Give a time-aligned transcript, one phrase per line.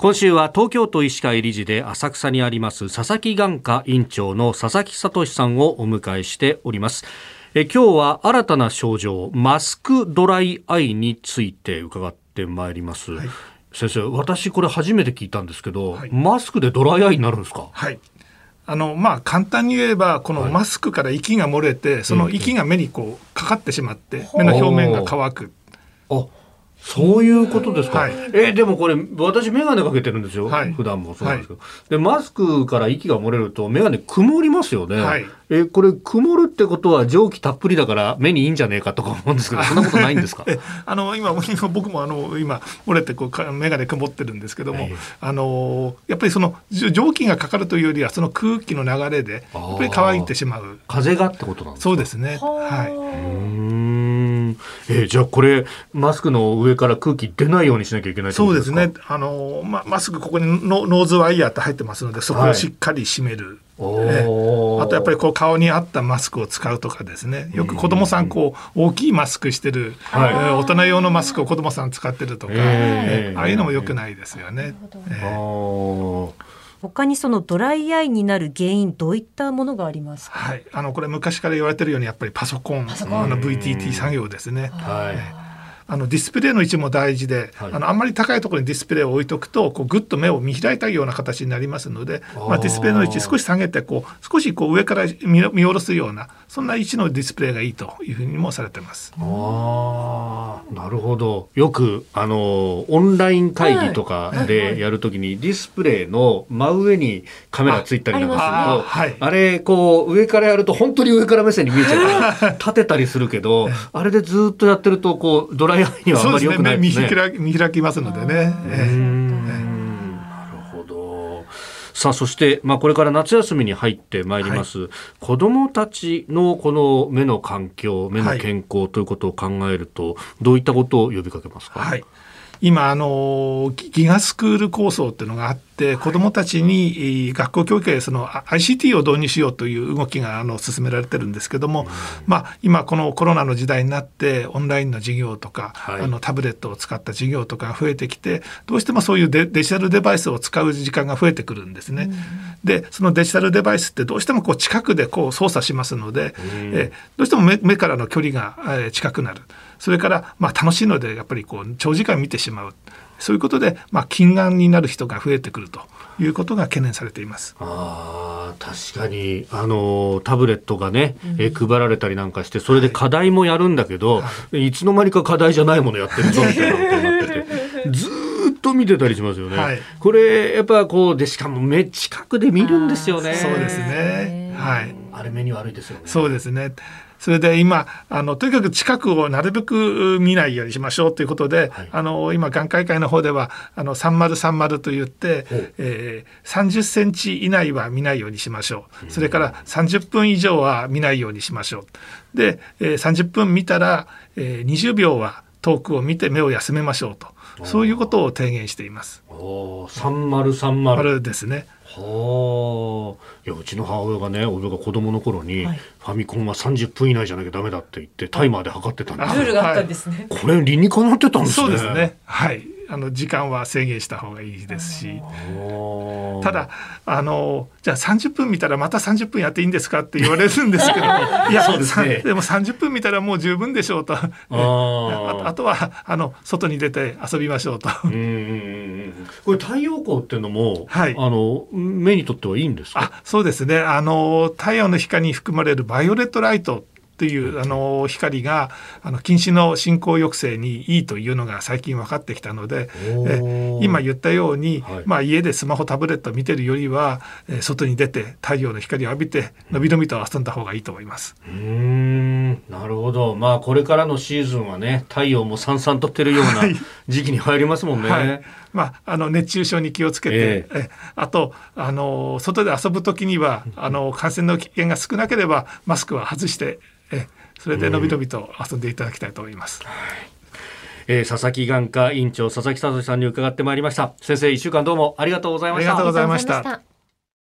[0.00, 7.04] 今週は東京都医師会理事で浅草にあります佐々木眼科院長の佐々木聡さんをお迎えしております。
[7.56, 13.28] え今日は新たな症状マスクドライアイについて伺ってまいります、はい、
[13.72, 17.68] 先生私これ初めて聞いたんですけど、はい、マスクでドライアイになるんですか？
[17.72, 17.98] はい。
[18.66, 25.52] あのまあ簡単に言えばこのマスクから息が漏れて、はい、その息が目にこうかかってしまって、目の表面が乾く。
[26.08, 26.24] あ
[26.80, 27.98] そういうことですか？
[28.00, 30.46] はい、えでもこれ私眼鏡かけてるんですよ。
[30.46, 34.96] はい、普段もそうなんですけど、はい、でマスクから息が漏れると眼鏡曇りますよね。
[35.00, 40.46] はい、えこれ曇るってことは蒸気たっぷりだから目にいいんじゃねえかとか思うんですけど、 そんなことないんですか？
[40.86, 44.88] あの今今 僕もあの今漏れてこう眼鏡曇ってるんですけども、
[45.20, 50.78] あのやっぱりその蒸気がかかるというよりはその空気の流れでやっぱり乾いてしまう。
[50.86, 51.90] 風がってことなんですか？
[51.90, 52.38] そうですね。
[52.40, 52.88] は
[53.84, 53.87] い。
[54.88, 58.92] えー、じゃあこれマスクの上から空気出ないようにしなきゃいけないそうですね。
[59.06, 67.50] あの、ま、マスクここにノノーズワイヤーって入ってますのでそこをしっかり締める、はい、あとやっぱりこう顔に合ったマスクを使うとかですね。
[67.54, 74.74] よく子供さんこう大きいマスクしてる、はい、えー、大人用のマスクを子供さん使ってるとか、えー、ああいうのもよくないですよね。
[75.10, 76.32] えー
[76.80, 84.70] 他にそのドライアイになる原因どういったものがありますはい、あのこれ昔から言われてるようにやっぱりパソコンあの VTT 作業ですね。
[84.74, 85.12] は
[85.44, 85.47] い。
[85.90, 99.12] あのディスプレイの位置も大事で、はい、あのあんまり高いところにディスプレイを置いとくとこうぐっと目を見開いたような形になりますのでまあ、ディスプレイの位置少し下げてこう少しこう上から見見下ろすようなそんな位置のディスプレイがいいというふうにもされてます。
[99.18, 101.50] あなるほど。
[101.54, 117.08] よくあのオンライン会議とかでやるときに、ディスプレイの真上にカメラついたりなんかするとあれこう上からやると本当に上から目線に見えちゃうから立てたりするけどあれでずっとやってるとこうドライいにはあまり良くないですね。
[117.08, 118.54] そうですね見開きますのでね。
[118.66, 121.44] なるほど。
[121.94, 132.04] さあそして、まあ、これから夏休みに入ってまいります、はい、子どもたちのこの目の環境目の健康ということを考えると、はい、どういったことを呼びかけますか、はい。
[132.60, 141.86] 今あのギガスクール構想っていうのがあって子どもたちに学校教育でその ICT を導入しようという動きがあの進められてるんですけども、
[142.26, 152.10] まあ、今このコロナの時代になってオンラインの授業とか、はい、あのタブレットを使った授業とかが増えてきてどうしてもそういうデジタルデバイスを使う時間が増えてくるんですね。
[152.64, 159.42] でそのデジタルデバイスってどうしてもこう近くでこう操作しますので、えどうしても目目からの距離が、え近くなる。
[159.78, 162.74] それからまあ楽しいのでやっぱりこう長時間見てしまう
[163.18, 165.80] そういうことでまあ近眼になる人が増えてくると
[166.20, 167.56] いうことが懸念されています。
[167.60, 177.46] あ確かにあのタブレットがね、うん、え配られたりなんかしてそれで課題もやるんだけど、はい、いつの間にか課題じゃないものやってるぞみたいなことになってて
[177.90, 178.08] ず
[178.50, 179.56] っと見てたりしますよね。
[179.56, 183.34] はい、これやっぱこうでしかも目近くで見るんですよね。
[183.34, 184.37] そうですね。
[184.58, 184.94] はい。
[185.12, 186.02] あれ目に悪いですよね。
[186.06, 186.72] そうですね。
[187.18, 195.46] それで今あのとにかく近くをなるべく見ないようにしましょうということで、はい、あの今眼科医会の方ではあの3030と言って、
[195.78, 201.80] えー、30センチ以内は見ないようにしましょう、それから30分以上は見ないようにしましょ
[202.34, 207.28] うで、えー、30分見たら、えー、20秒は遠くを見て目を休めましょうと。
[207.64, 209.22] そういうことを提言しています。
[209.28, 211.66] お3030ですね。
[211.84, 225.22] はあいやうちの母親がね俺が子供の頃に、はい、ファミコンは30分以内じゃなきゃダメだって言ってタイマーで測ってたんですルールがあったんですね、これ理にかなってたんですねそうですねはいあの時間は制限した方がいいですし。
[226.42, 226.68] ただ
[227.04, 231.06] あのじゃあ30分見たらまた30分やっていいんですかって言われるんですけど
[231.50, 234.14] いやそうです、ね、でも30分見たらもう十分でしょうと。
[234.14, 237.88] ああとはあの外に出て遊びましょうと。
[238.04, 239.12] うん
[239.44, 243.12] これ太陽光っていうのも、はい、あの目にとってはいいんですか？
[243.14, 243.78] あそうですね。
[243.78, 246.84] あの太陽の光に含まれるバイオレットライト
[247.18, 248.70] というあの光が
[249.02, 252.88] あの近視の進行抑制にいいというのが最近分かってきたので
[253.26, 261.34] え今言ったように、はい、まあ、家でスマホタブレット見てるよりは、え外に出て太陽の光を浴びてのびのびと遊んだ方がいいと思います。
[261.46, 262.62] うん。
[262.68, 263.34] なるほど。
[263.34, 266.62] まあこれからのシーズンはね太陽もさんさんとってるような
[267.08, 268.08] 時期に入りますもんね。
[268.08, 268.42] はい。
[268.72, 276.78] まあ、あの熱中症に気をつけて、えー、えあとあの外で遊ぶ時にはあの感染の危険が少なければマスクは外して
[277.12, 277.26] え
[277.58, 279.82] それでのびのびと遊んでいただきたいと思います。
[281.08, 284.12] えー、佐々木眼科院長佐々木聡さんに伺ってまいりました。
[284.20, 285.92] 先生一週間どうもありがとうございました。
[285.92, 286.97] ありがとうございました